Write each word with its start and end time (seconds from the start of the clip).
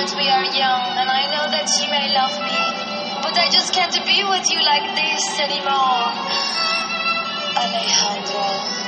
that 0.00 0.16
we 0.16 0.24
are 0.30 0.44
young, 0.44 0.96
and 0.96 1.10
I 1.10 1.26
know 1.28 1.50
that 1.50 1.68
you 1.76 1.90
may 1.90 2.08
love 2.14 2.40
me, 2.40 2.56
but 3.20 3.36
I 3.36 3.50
just 3.52 3.74
can't 3.74 3.92
be 3.92 4.24
with 4.24 4.50
you 4.50 4.62
like 4.64 4.96
this 4.96 5.38
anymore. 5.38 6.08
Alejandro. 7.60 8.80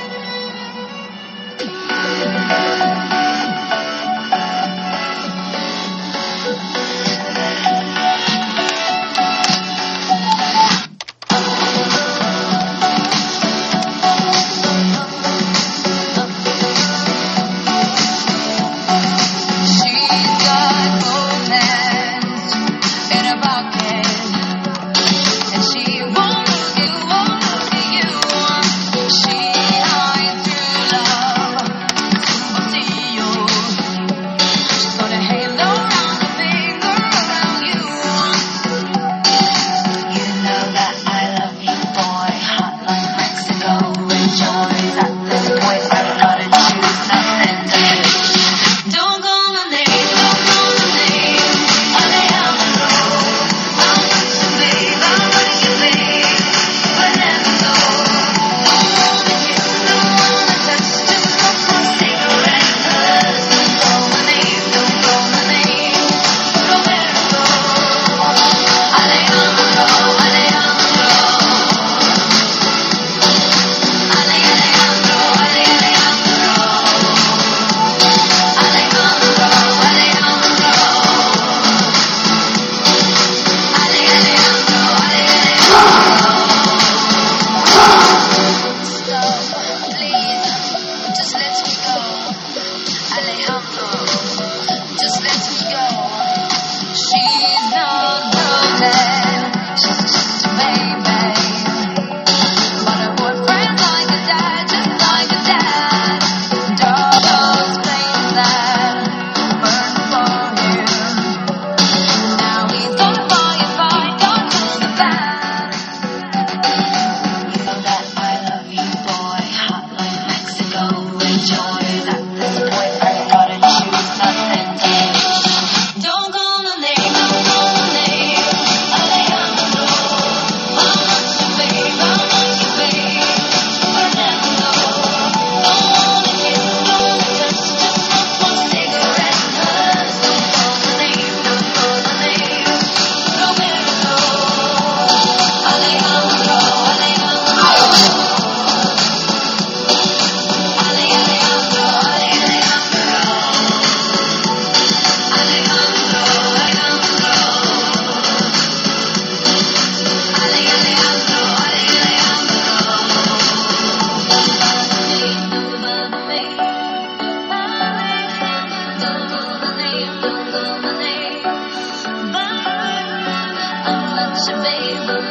such 174.45 174.55
a 174.55 174.61
baby. 174.61 175.22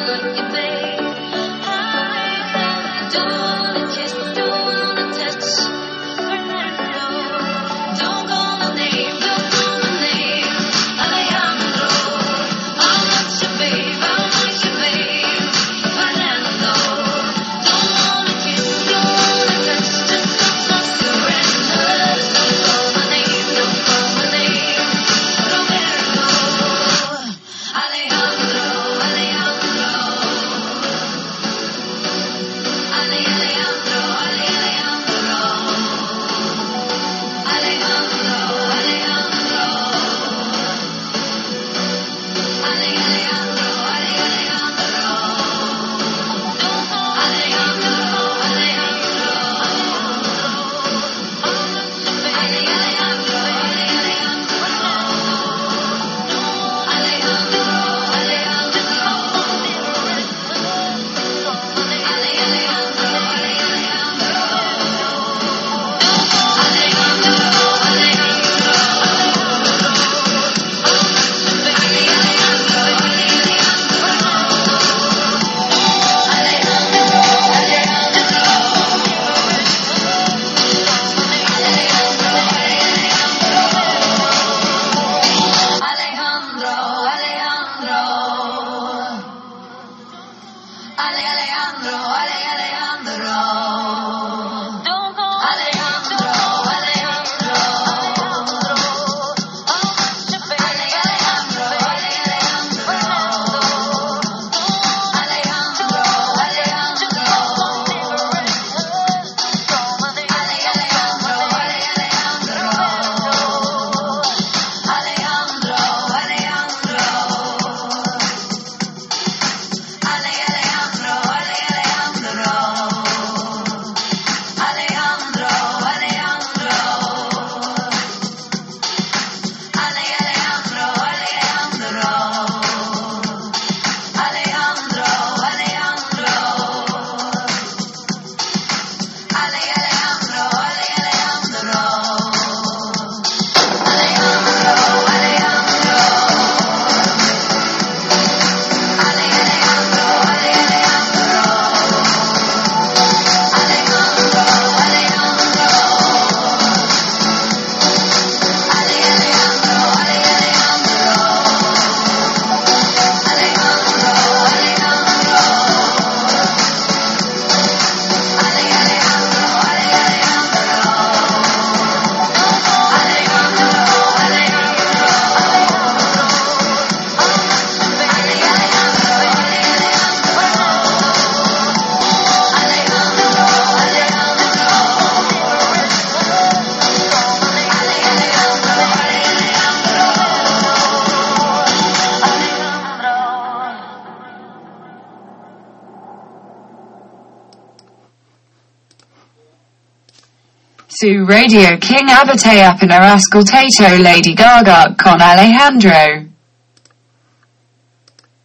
su 201.02 201.24
Radio 201.26 201.78
King 201.78 202.08
avete 202.10 202.62
appena 202.62 203.14
ascoltato 203.14 203.82
Lady 203.98 204.34
Gaga 204.34 204.94
con 204.96 205.20
Alejandro. 205.20 205.90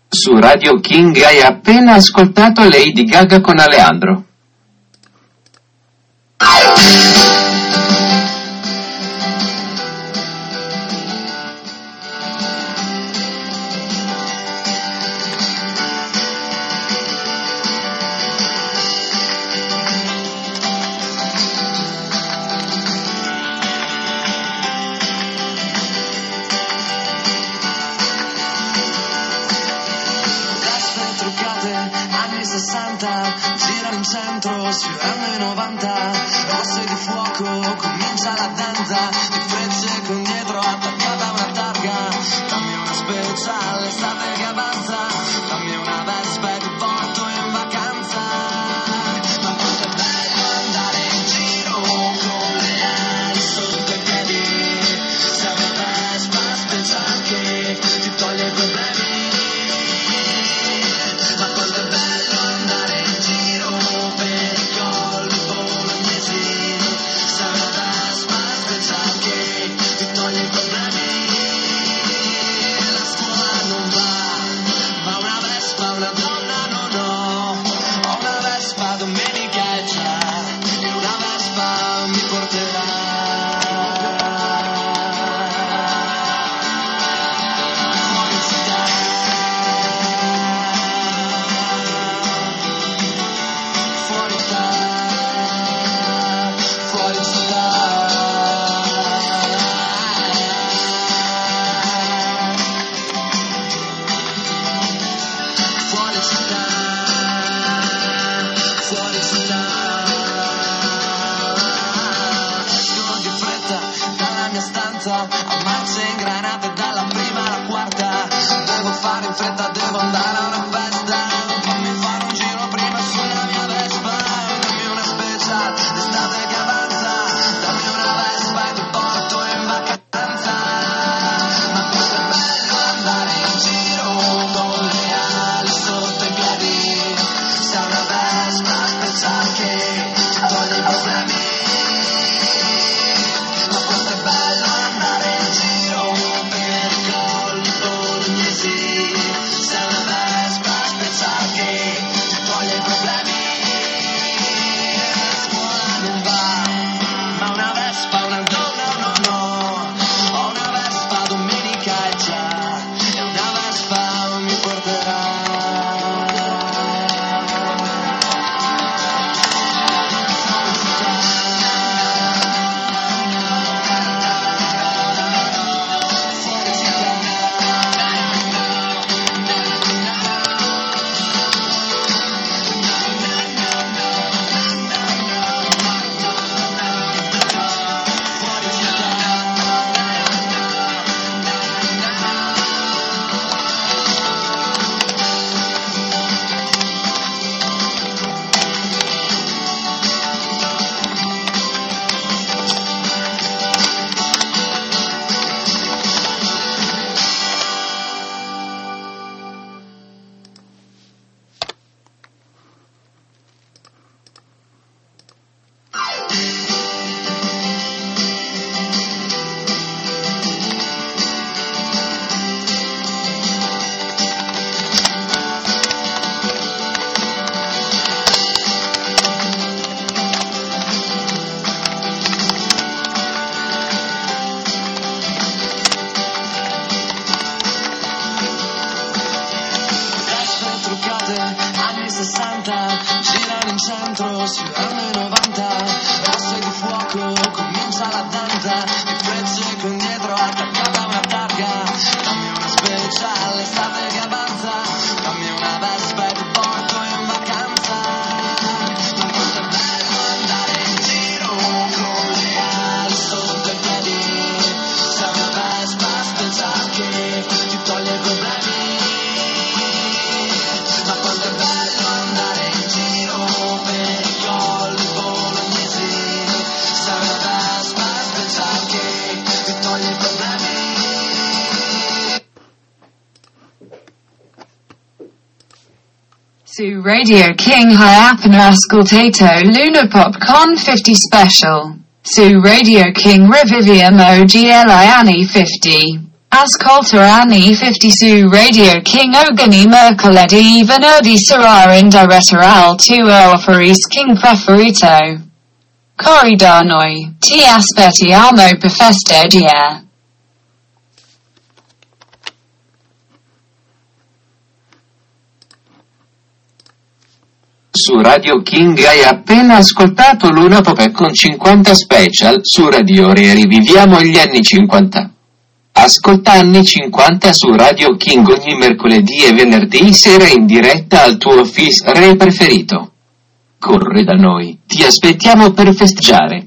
Su 0.09 0.35
Radio 0.39 0.79
King 0.79 1.15
hai 1.21 1.41
appena 1.41 1.93
ascoltato 1.93 2.63
Lady 2.63 3.05
Gaga 3.05 3.41
con 3.41 3.59
Alejandro. 3.59 4.23
Tá 119.47 119.53
meta 119.53 119.69
de 119.71 119.91
bandar 119.93 120.36
Radio 287.07 287.53
King 287.55 287.89
Hyapana 287.95 288.67
Ascoltato 288.67 289.45
Luna 289.63 290.09
Popcon 290.09 290.75
50 290.75 291.15
Special. 291.15 291.95
Su 292.21 292.59
Radio 292.59 293.13
King 293.13 293.49
Revivium 293.49 294.17
GLI 294.43 295.07
Anni 295.07 295.45
50. 295.45 296.19
Ascolta 296.49 297.43
Annie 297.43 297.73
50 297.73 298.09
su 298.09 298.49
Radio 298.49 298.99
King 299.03 299.33
Ogani 299.35 299.87
Mercoledì 299.87 300.83
Venerdì 300.83 301.37
Sarà 301.37 301.95
in 301.95 302.09
diretta 302.09 302.93
2 302.93 302.95
tuo 302.97 303.93
King 304.09 304.37
Preferito. 304.37 305.45
Corridor 306.13 306.83
noi, 306.83 307.37
ti 307.39 307.63
Aspetti 307.63 308.33
Amo 308.33 308.67
festa 308.81 309.45
di 309.47 309.63
Su 318.07 318.21
Radio 318.21 318.61
King 318.61 318.97
hai 319.03 319.21
appena 319.23 319.75
ascoltato 319.75 320.49
Luna 320.49 320.79
Popè 320.79 321.11
con 321.11 321.33
50 321.33 321.93
special 321.93 322.59
su 322.61 322.87
Radio 322.87 323.33
Re 323.33 323.53
riviviamo 323.53 324.21
gli 324.21 324.37
anni 324.37 324.61
50. 324.61 325.29
Ascolta 325.91 326.53
anni 326.53 326.85
50 326.85 327.51
su 327.51 327.69
Radio 327.73 328.15
King 328.15 328.47
ogni 328.47 328.77
mercoledì 328.77 329.43
e 329.43 329.51
venerdì 329.51 330.13
sera 330.13 330.47
in 330.47 330.65
diretta 330.65 331.23
al 331.23 331.35
tuo 331.35 331.65
fis 331.65 332.01
re 332.05 332.37
preferito. 332.37 333.11
Corri 333.77 334.23
da 334.23 334.35
noi, 334.35 334.79
ti 334.87 335.03
aspettiamo 335.03 335.71
per 335.71 335.93
festeggiare. 335.93 336.65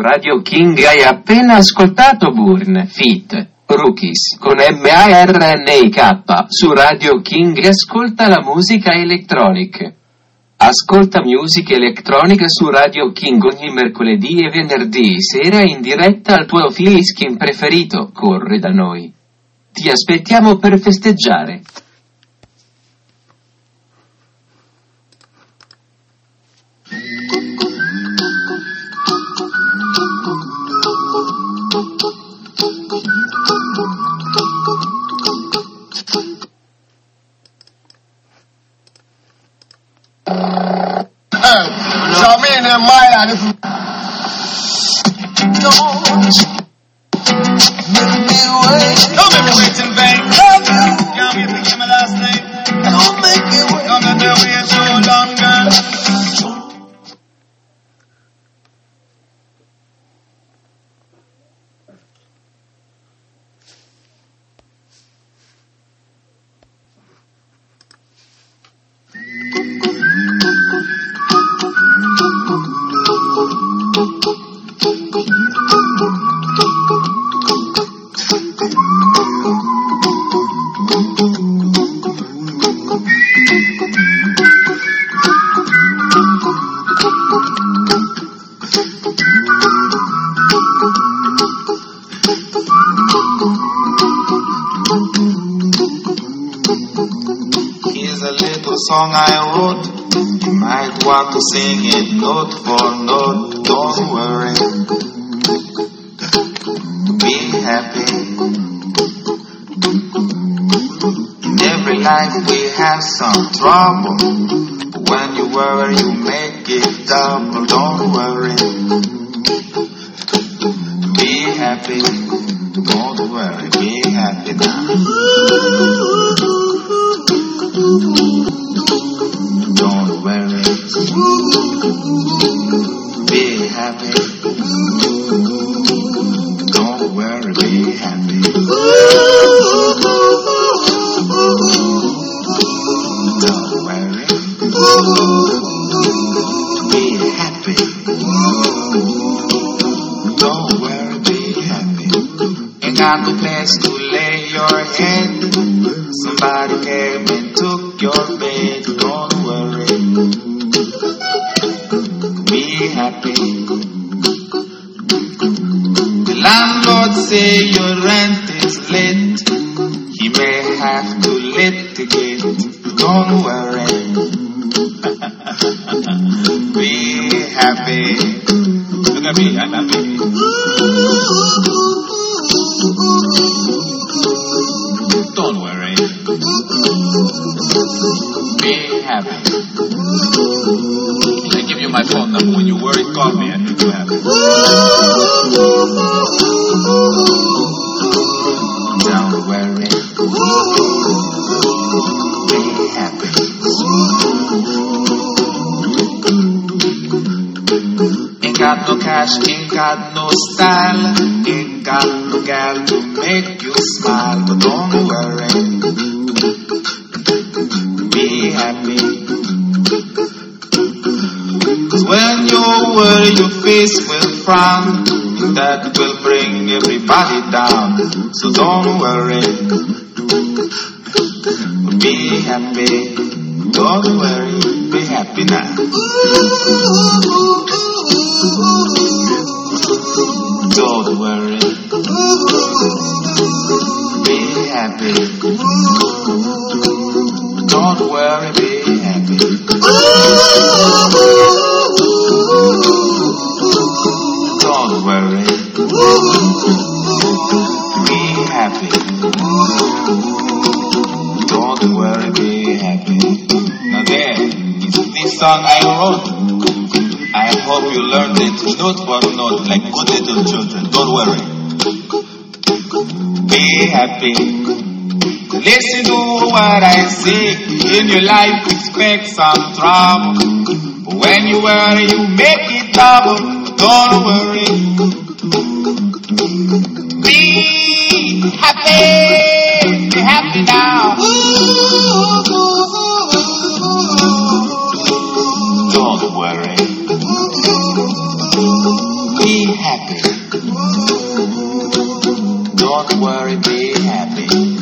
Radio 0.00 0.40
King 0.40 0.82
hai 0.82 1.02
appena 1.02 1.56
ascoltato 1.56 2.30
Burn, 2.30 2.86
Fit, 2.86 3.48
Rookies, 3.66 4.38
con 4.38 4.56
M-A-R-N-I-K. 4.56 6.46
Su 6.48 6.72
Radio 6.72 7.20
King 7.20 7.62
ascolta 7.66 8.26
la 8.26 8.40
musica 8.42 8.92
electronic. 8.92 9.94
Ascolta 10.56 11.20
music 11.22 11.70
electronic 11.72 12.44
su 12.46 12.70
Radio 12.70 13.12
King 13.12 13.42
ogni 13.44 13.70
mercoledì 13.70 14.38
e 14.38 14.48
venerdì 14.48 15.20
sera 15.20 15.62
in 15.62 15.82
diretta 15.82 16.34
al 16.36 16.46
tuo 16.46 16.70
filiskin 16.70 17.36
preferito. 17.36 18.10
Corri 18.10 18.58
da 18.58 18.70
noi. 18.70 19.12
Ti 19.70 19.90
aspettiamo 19.90 20.56
per 20.56 20.78
festeggiare. 20.78 21.60
Charmaine 42.20 42.62
and 42.62 42.82
Maya, 42.86 43.26
this 43.26 43.42
is 43.42 43.52
Don't 45.58 45.98
make 47.90 48.22
me 48.28 48.38
wait. 48.62 48.98
Don't 49.16 49.30
make 49.34 49.44
me 49.44 49.52
wait 49.58 49.78
in 49.82 49.90
vain. 49.98 50.20
Can't 51.18 51.34
wait 51.34 51.50
to 51.64 51.74
my 51.76 51.86
last 51.86 52.14
night. 52.14 52.42
Don't 52.66 53.16
make 53.20 53.44
me 53.50 53.60
wait. 53.74 53.84
Don't 53.88 54.04
let 54.04 54.16
me 54.18 54.28
wait 54.38 54.79
Life 112.10 112.50
we 112.50 112.68
have 112.70 113.04
some 113.04 113.52
trouble. 113.52 114.16
But 114.90 115.08
when 115.08 115.36
you 115.36 115.46
worry, 115.54 115.94
you 115.94 116.12
make 116.12 116.68
it 116.68 117.06
double. 117.06 117.66
Don't 117.66 118.10
worry. 118.10 118.56
Be 121.14 121.32
happy. 121.62 122.02
Don't 122.82 123.30
worry. 123.30 123.70
Be 123.78 124.10
happy 124.10 124.54
now. 124.54 125.99
Have 170.90 171.22
to 171.22 171.30
litigate. 171.30 172.42
Don't 172.98 173.44
worry. 173.44 173.86
Be 176.74 177.30
happy. 177.54 178.18
Look 179.14 179.24
at 179.24 179.36
me, 179.36 179.56
I'm 179.56 179.70
happy. 179.70 180.16
Don't 185.38 185.58
worry. 185.62 185.94
Be 188.60 188.72
happy. 189.06 189.38
I 191.52 191.54
give 191.68 191.80
you 191.80 191.88
my 191.88 192.02
phone 192.02 192.32
number. 192.32 192.56
When 192.56 192.66
you 192.66 192.76
worry, 192.82 193.04
call 193.14 193.32
me. 193.32 193.52
I 193.52 193.56
make 193.58 193.80
you 193.80 193.90
happy. 193.90 195.29
Happy. 244.80 245.12
Don't 247.68 248.00
worry. 248.10 248.48
Be 248.56 248.68
happy. 249.04 249.36
Don't 254.64 254.94
worry. 255.04 255.44
Be 258.06 258.20
happy. 258.56 258.88
Don't 261.50 261.84
worry, 261.94 262.30
be 262.32 262.48
happy. 262.76 263.18
Now 263.90 264.02
there 264.04 264.40
is 264.40 264.94
this 265.12 265.38
song 265.38 265.60
I 265.62 265.80
wrote. 265.84 266.26
I 267.34 267.36
hope 267.66 267.92
you 267.92 268.02
learned 268.02 268.38
it 268.40 268.78
note 268.78 269.00
for 269.04 269.20
note 269.36 269.60
like 269.68 269.84
good 269.92 270.08
little 270.08 270.44
children. 270.44 270.84
Don't 270.90 271.12
worry. 271.12 271.60
Be 273.50 273.86
happy. 273.86 274.69
Listen 275.62 276.04
to 276.04 276.16
what 276.48 276.82
I 276.82 277.04
say. 277.06 277.52
In 277.98 278.08
your 278.08 278.22
life, 278.22 278.66
expect 278.66 279.26
some 279.28 279.74
trouble. 279.74 280.34
But 281.04 281.14
when 281.20 281.46
you 281.46 281.62
worry, 281.62 282.04
you 282.08 282.28
make 282.28 282.64
it 282.80 282.94
double. 282.94 283.36
Don't 283.76 284.24
worry. 284.24 284.64
Be 287.22 288.50
happy. 288.56 290.08
Be 290.08 290.20
happy 290.20 290.62
now. 290.64 291.16
Don't 295.92 296.34
worry. 296.36 296.76
Be 299.38 299.76
happy. 299.76 300.20
Don't 302.76 303.20
worry, 303.20 303.56
be 303.56 303.92
happy. 304.00 304.69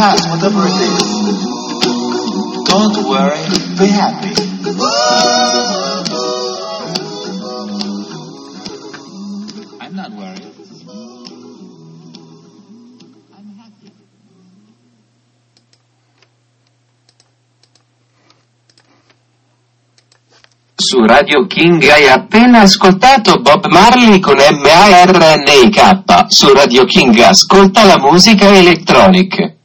past 0.00 0.24
whatever 0.32 0.64
it 0.64 0.78
is. 0.88 1.02
Don't 2.72 2.96
worry, 3.04 3.44
be 3.76 3.86
happy. 4.00 4.32
I'm 9.78 9.94
not 9.94 10.10
worried. 10.12 10.48
Su 20.76 21.04
Radio 21.04 21.46
King 21.46 21.84
hai 21.90 22.08
appena 22.08 22.62
ascoltato 22.62 23.42
Bob 23.42 23.66
Marley 23.66 24.18
con 24.18 24.38
M-A-R-N-I-K. 24.40 26.24
Su 26.28 26.54
Radio 26.54 26.86
King 26.86 27.18
ascolta 27.18 27.84
la 27.84 27.98
musica 27.98 28.48
electronic. 28.48 29.59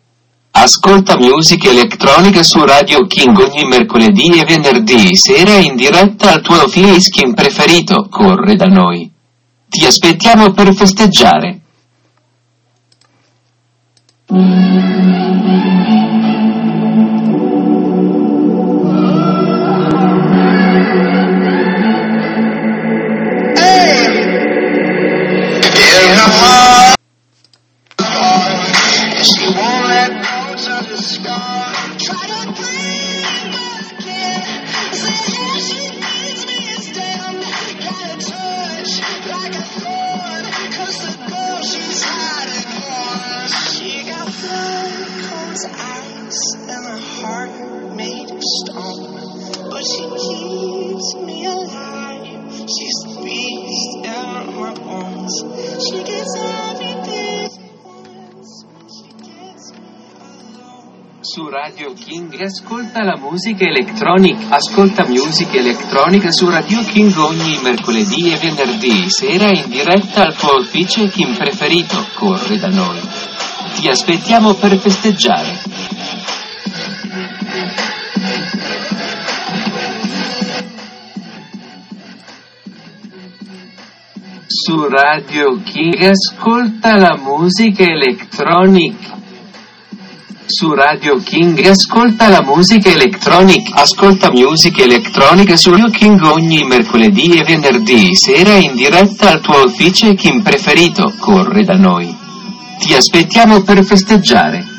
Ascolta 0.57 1.17
Music 1.17 1.65
Electronic 1.65 2.41
su 2.45 2.63
Radio 2.63 3.05
King 3.07 3.37
ogni 3.37 3.65
mercoledì 3.65 4.39
e 4.39 4.45
venerdì 4.45 5.13
sera 5.13 5.55
in 5.57 5.75
diretta 5.75 6.31
al 6.31 6.41
tuo 6.41 6.69
Filiskin 6.69 7.33
preferito. 7.33 8.07
Corre 8.09 8.55
da 8.55 8.67
noi. 8.67 9.11
Ti 9.67 9.85
aspettiamo 9.85 10.53
per 10.53 10.73
festeggiare. 10.73 11.59
Ascolta 62.95 63.03
la 63.03 63.17
musica 63.17 63.65
electronic. 63.65 64.37
Ascolta 64.49 65.05
Music 65.07 65.53
Electronic 65.53 66.33
su 66.33 66.49
Radio 66.49 66.81
King 66.85 67.13
ogni 67.17 67.59
mercoledì 67.61 68.31
e 68.31 68.37
venerdì 68.37 69.09
sera 69.09 69.51
in 69.51 69.67
diretta 69.67 70.23
al 70.23 70.35
tuo 70.35 70.59
ufficio 70.59 71.05
King 71.09 71.35
preferito. 71.35 71.97
Corri 72.13 72.57
da 72.57 72.69
noi. 72.69 72.99
Ti 73.75 73.89
aspettiamo 73.89 74.53
per 74.53 74.77
festeggiare. 74.77 75.59
Su 84.47 84.87
Radio 84.87 85.59
King 85.63 86.01
ascolta 86.01 86.95
la 86.95 87.17
musica 87.17 87.83
electronic. 87.83 89.14
Su 90.47 90.73
Radio 90.73 91.17
King 91.23 91.59
ascolta 91.65 92.29
la 92.29 92.43
musica 92.43 92.91
electronic. 92.91 93.71
Ascolta 93.73 94.29
music 94.29 94.77
electronic 94.79 95.57
su 95.57 95.71
Radio 95.71 95.89
King 95.89 96.21
ogni 96.21 96.63
mercoledì 96.63 97.31
e 97.31 97.43
venerdì 97.43 98.15
sera 98.15 98.53
in 98.53 98.75
diretta 98.75 99.31
al 99.31 99.41
tuo 99.41 99.63
ufficio 99.63 100.13
King 100.13 100.43
preferito. 100.43 101.11
Corre 101.17 101.63
da 101.63 101.75
noi. 101.75 102.15
Ti 102.79 102.93
aspettiamo 102.93 103.63
per 103.63 103.83
festeggiare. 103.83 104.74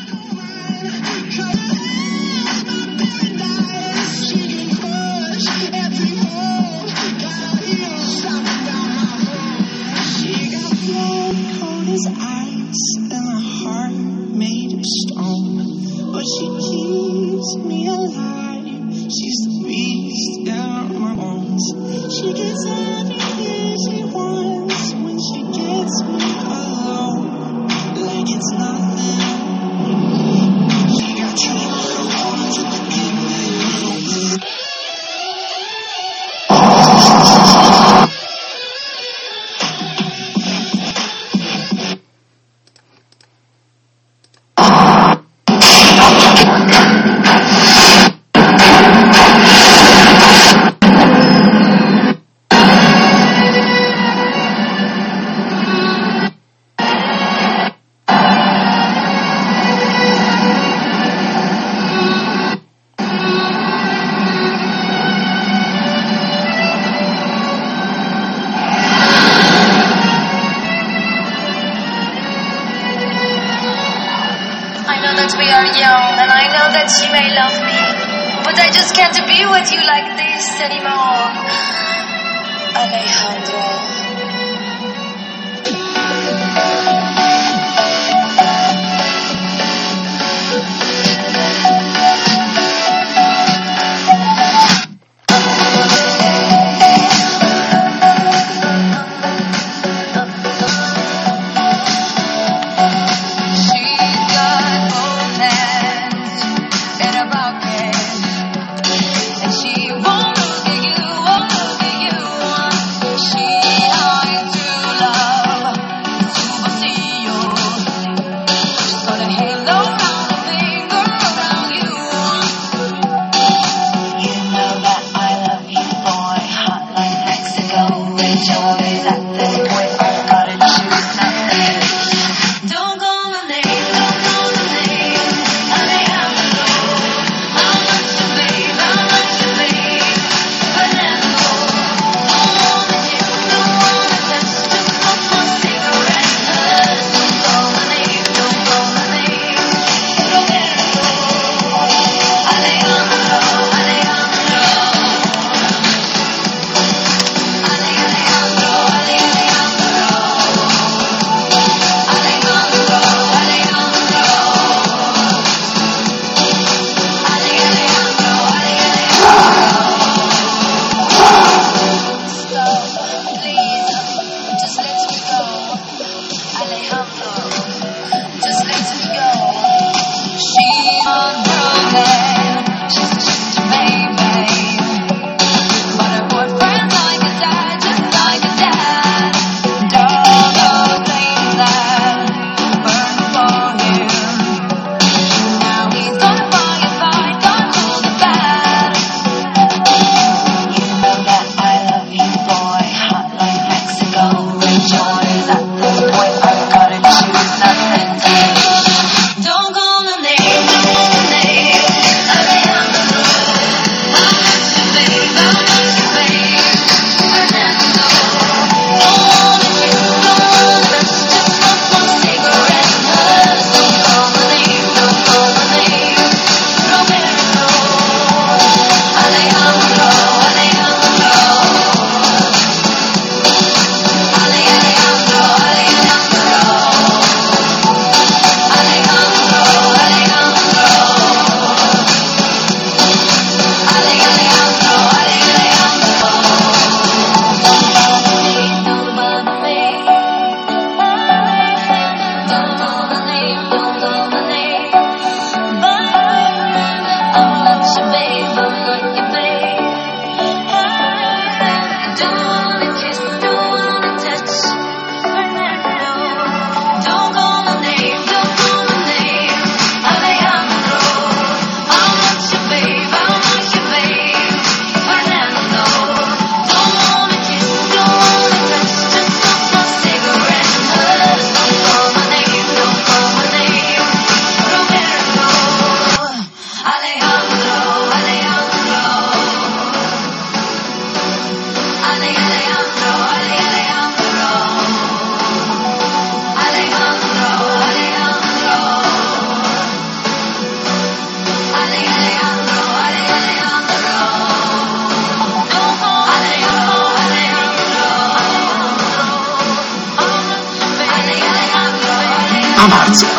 hearts 312.99 313.36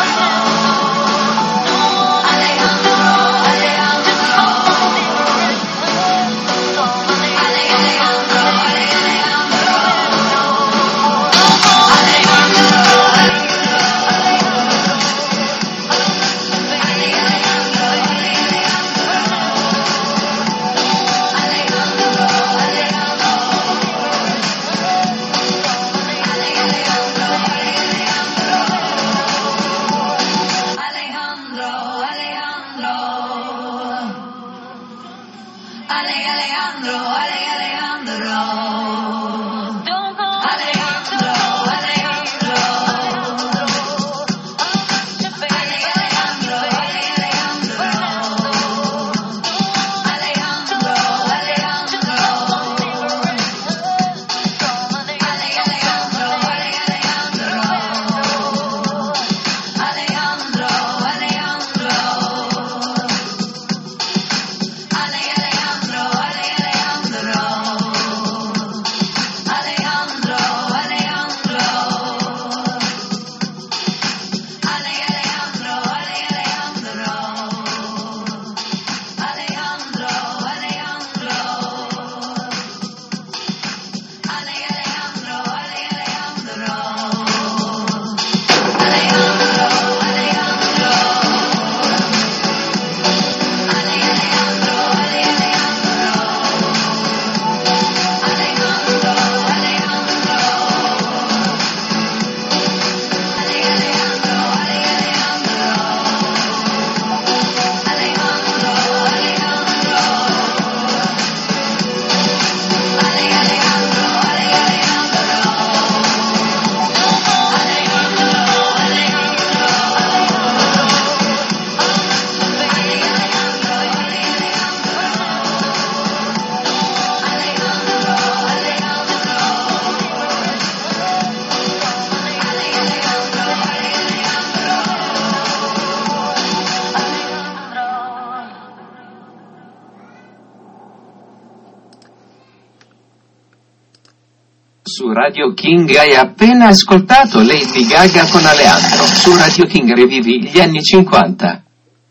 Radio 145.28 145.52
King 145.52 145.94
hai 145.94 146.14
appena 146.14 146.68
ascoltato 146.68 147.42
Lady 147.42 147.86
Gaga 147.86 148.24
con 148.28 148.46
Aleandro. 148.46 149.04
Su 149.04 149.36
Radio 149.36 149.66
King 149.66 149.92
rivivi 149.92 150.40
gli 150.40 150.58
anni 150.58 150.82
50. 150.82 151.64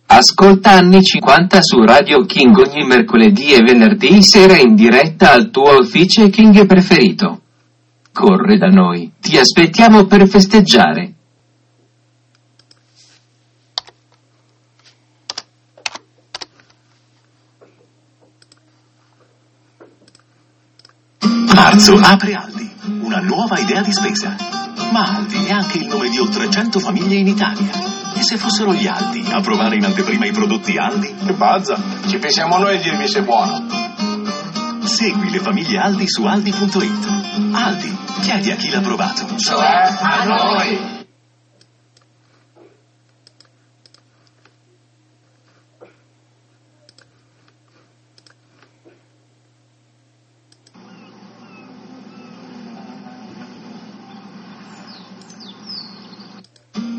Ascolta 0.06 0.73
anni 0.73 1.01
50 1.01 1.60
su 1.63 1.84
Radio 1.84 2.23
King 2.25 2.56
ogni 2.56 2.86
mercoledì 2.86 3.53
e 3.53 3.63
venerdì 3.63 4.21
sera 4.21 4.56
in 4.58 4.75
diretta 4.75 5.32
al 5.32 5.49
tuo 5.49 5.80
ufficio 5.80 6.30
King 6.30 6.67
preferito. 6.67 7.41
Corre 8.13 8.60
da 8.60 8.67
noi, 8.67 9.13
ti 9.19 9.36
aspettiamo 9.36 10.06
per 10.06 10.27
festeggiare. 10.27 11.13
Marzo 21.56 21.95
apre 21.99 22.34
Aldi, 22.34 22.57
una 23.17 23.25
nuova 23.25 23.58
idea 23.58 23.82
di 23.82 23.91
spesa. 23.91 24.36
Ma 24.91 25.01
Aldi 25.01 25.45
è 25.45 25.51
anche 25.51 25.80
il 25.80 25.88
nome 25.88 26.10
di 26.10 26.19
oltre 26.19 26.49
100 26.49 26.80
famiglie 26.80 27.15
in 27.15 27.27
Italia. 27.27 27.95
E 28.13 28.21
se 28.21 28.38
fossero 28.38 28.73
gli 28.73 28.86
Aldi 28.86 29.25
a 29.32 29.41
provare 29.41 29.75
in 29.75 29.86
anteprima 29.86 30.25
i 30.25 30.32
prodotti 30.32 30.77
Aldi? 30.77 31.13
Che 31.25 31.34
bazza, 31.34 31.82
ci 32.08 32.19
pensiamo 32.19 32.58
noi 32.58 32.77
a 32.77 32.82
dirvi 32.82 33.08
se 33.08 33.19
è 33.19 33.23
buono. 33.23 33.65
Segui 34.84 35.32
le 35.32 35.39
famiglie 35.39 35.80
Aldi 35.80 36.08
su 36.08 36.23
aldi.it. 36.25 37.53
Aldi, 37.53 37.97
chiedi 38.21 38.51
a 38.51 38.56
chi 38.56 38.69
l'ha 38.69 38.82
provato. 38.82 39.36
Cioè 39.36 39.97
a 39.99 40.23
noi. 40.23 40.95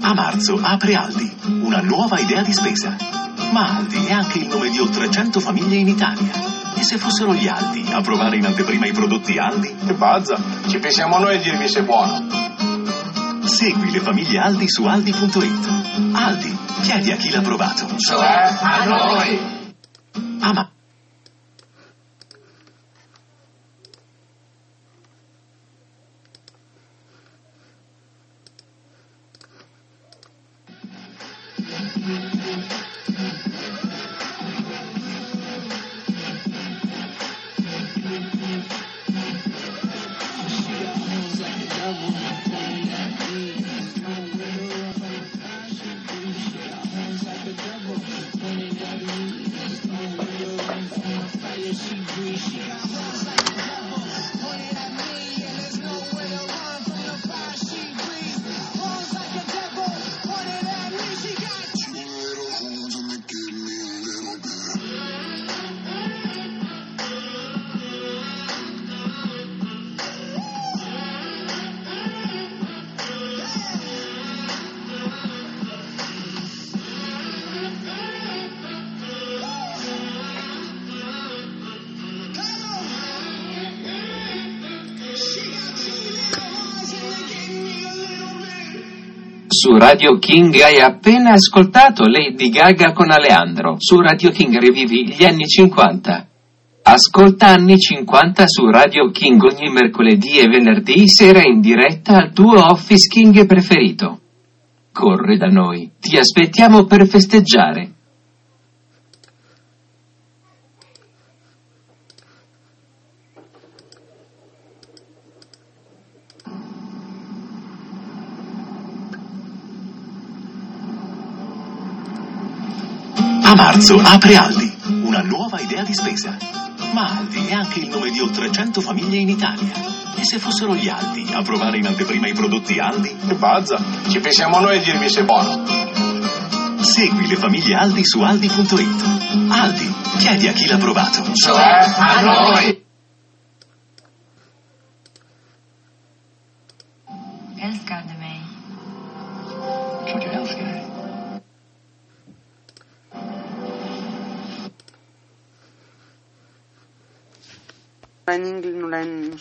A 0.00 0.14
marzo 0.38 0.60
apre 0.62 0.94
Aldi, 0.94 1.36
una 1.62 1.80
nuova 1.80 2.20
idea 2.20 2.42
di 2.42 2.52
spesa. 2.52 2.96
Ma 3.50 3.78
Aldi 3.78 4.06
è 4.06 4.12
anche 4.12 4.38
il 4.38 4.46
nome 4.46 4.70
di 4.70 4.78
oltre 4.78 5.10
100 5.10 5.40
famiglie 5.40 5.74
in 5.74 5.88
Italia. 5.88 6.30
E 6.74 6.82
se 6.84 6.96
fossero 6.96 7.34
gli 7.34 7.48
Aldi 7.48 7.84
a 7.90 8.00
provare 8.02 8.36
in 8.36 8.46
anteprima 8.46 8.86
i 8.86 8.92
prodotti 8.92 9.36
Aldi? 9.36 9.74
Che 9.84 9.94
bazza, 9.94 10.40
ci 10.68 10.78
pensiamo 10.78 11.18
noi 11.18 11.36
a 11.36 11.40
dirvi 11.40 11.68
se 11.68 11.80
è 11.80 11.82
buono. 11.82 12.24
Segui 13.42 13.90
le 13.90 13.98
famiglie 13.98 14.38
Aldi 14.38 14.68
su 14.68 14.84
aldi.it. 14.84 15.68
Aldi, 16.12 16.56
chiedi 16.82 17.10
a 17.10 17.16
chi 17.16 17.30
l'ha 17.30 17.40
provato. 17.40 17.96
Cioè 17.96 18.58
a 18.60 18.84
noi. 18.84 19.40
A 20.38 20.52
ma- 20.52 20.70
Su 89.60 89.76
Radio 89.76 90.20
King 90.20 90.54
hai 90.60 90.78
appena 90.78 91.32
ascoltato 91.32 92.04
Lady 92.04 92.48
Gaga 92.48 92.92
con 92.92 93.10
Aleandro. 93.10 93.74
Su 93.78 93.98
Radio 93.98 94.30
King 94.30 94.56
rivivi 94.56 95.04
gli 95.04 95.24
anni 95.24 95.48
50. 95.48 96.28
Ascolta 96.84 97.48
anni 97.48 97.76
50 97.76 98.44
su 98.46 98.70
Radio 98.70 99.10
King 99.10 99.42
ogni 99.42 99.68
mercoledì 99.68 100.38
e 100.38 100.46
venerdì 100.46 101.08
sera 101.08 101.42
in 101.42 101.60
diretta 101.60 102.18
al 102.18 102.32
tuo 102.32 102.70
Office 102.70 103.08
King 103.08 103.46
preferito. 103.46 104.20
Corri 104.92 105.36
da 105.36 105.48
noi, 105.48 105.90
ti 105.98 106.16
aspettiamo 106.16 106.84
per 106.84 107.08
festeggiare. 107.08 107.94
Marzo 123.58 123.96
apre 123.96 124.36
Aldi, 124.36 124.72
una 125.02 125.20
nuova 125.20 125.58
idea 125.58 125.82
di 125.82 125.92
spesa. 125.92 126.36
Ma 126.92 127.06
Aldi 127.18 127.48
è 127.48 127.54
anche 127.54 127.80
il 127.80 127.88
nome 127.88 128.08
di 128.12 128.20
oltre 128.20 128.52
100 128.52 128.80
famiglie 128.80 129.16
in 129.16 129.30
Italia. 129.30 129.72
E 130.14 130.24
se 130.24 130.38
fossero 130.38 130.76
gli 130.76 130.88
Aldi 130.88 131.26
a 131.32 131.42
provare 131.42 131.78
in 131.78 131.86
anteprima 131.88 132.28
i 132.28 132.34
prodotti 132.34 132.78
Aldi? 132.78 133.16
Che 133.26 133.34
bazza, 133.34 133.82
ci 134.06 134.20
pensiamo 134.20 134.60
noi 134.60 134.78
a 134.78 134.80
dirvi 134.80 135.10
se 135.10 135.22
è 135.22 135.24
buono. 135.24 135.64
Segui 136.82 137.26
le 137.26 137.34
famiglie 137.34 137.74
Aldi 137.74 138.04
su 138.04 138.20
aldi.it. 138.20 139.04
Aldi, 139.48 139.94
chiedi 140.18 140.46
a 140.46 140.52
chi 140.52 140.66
l'ha 140.68 140.78
provato. 140.78 141.34
Cioè 141.34 141.94
a 141.96 142.20
noi! 142.20 142.86
Du 148.06 148.17
Ein 158.28 158.44
Engel 158.44 158.84
und 158.84 158.92
ein 158.92 159.38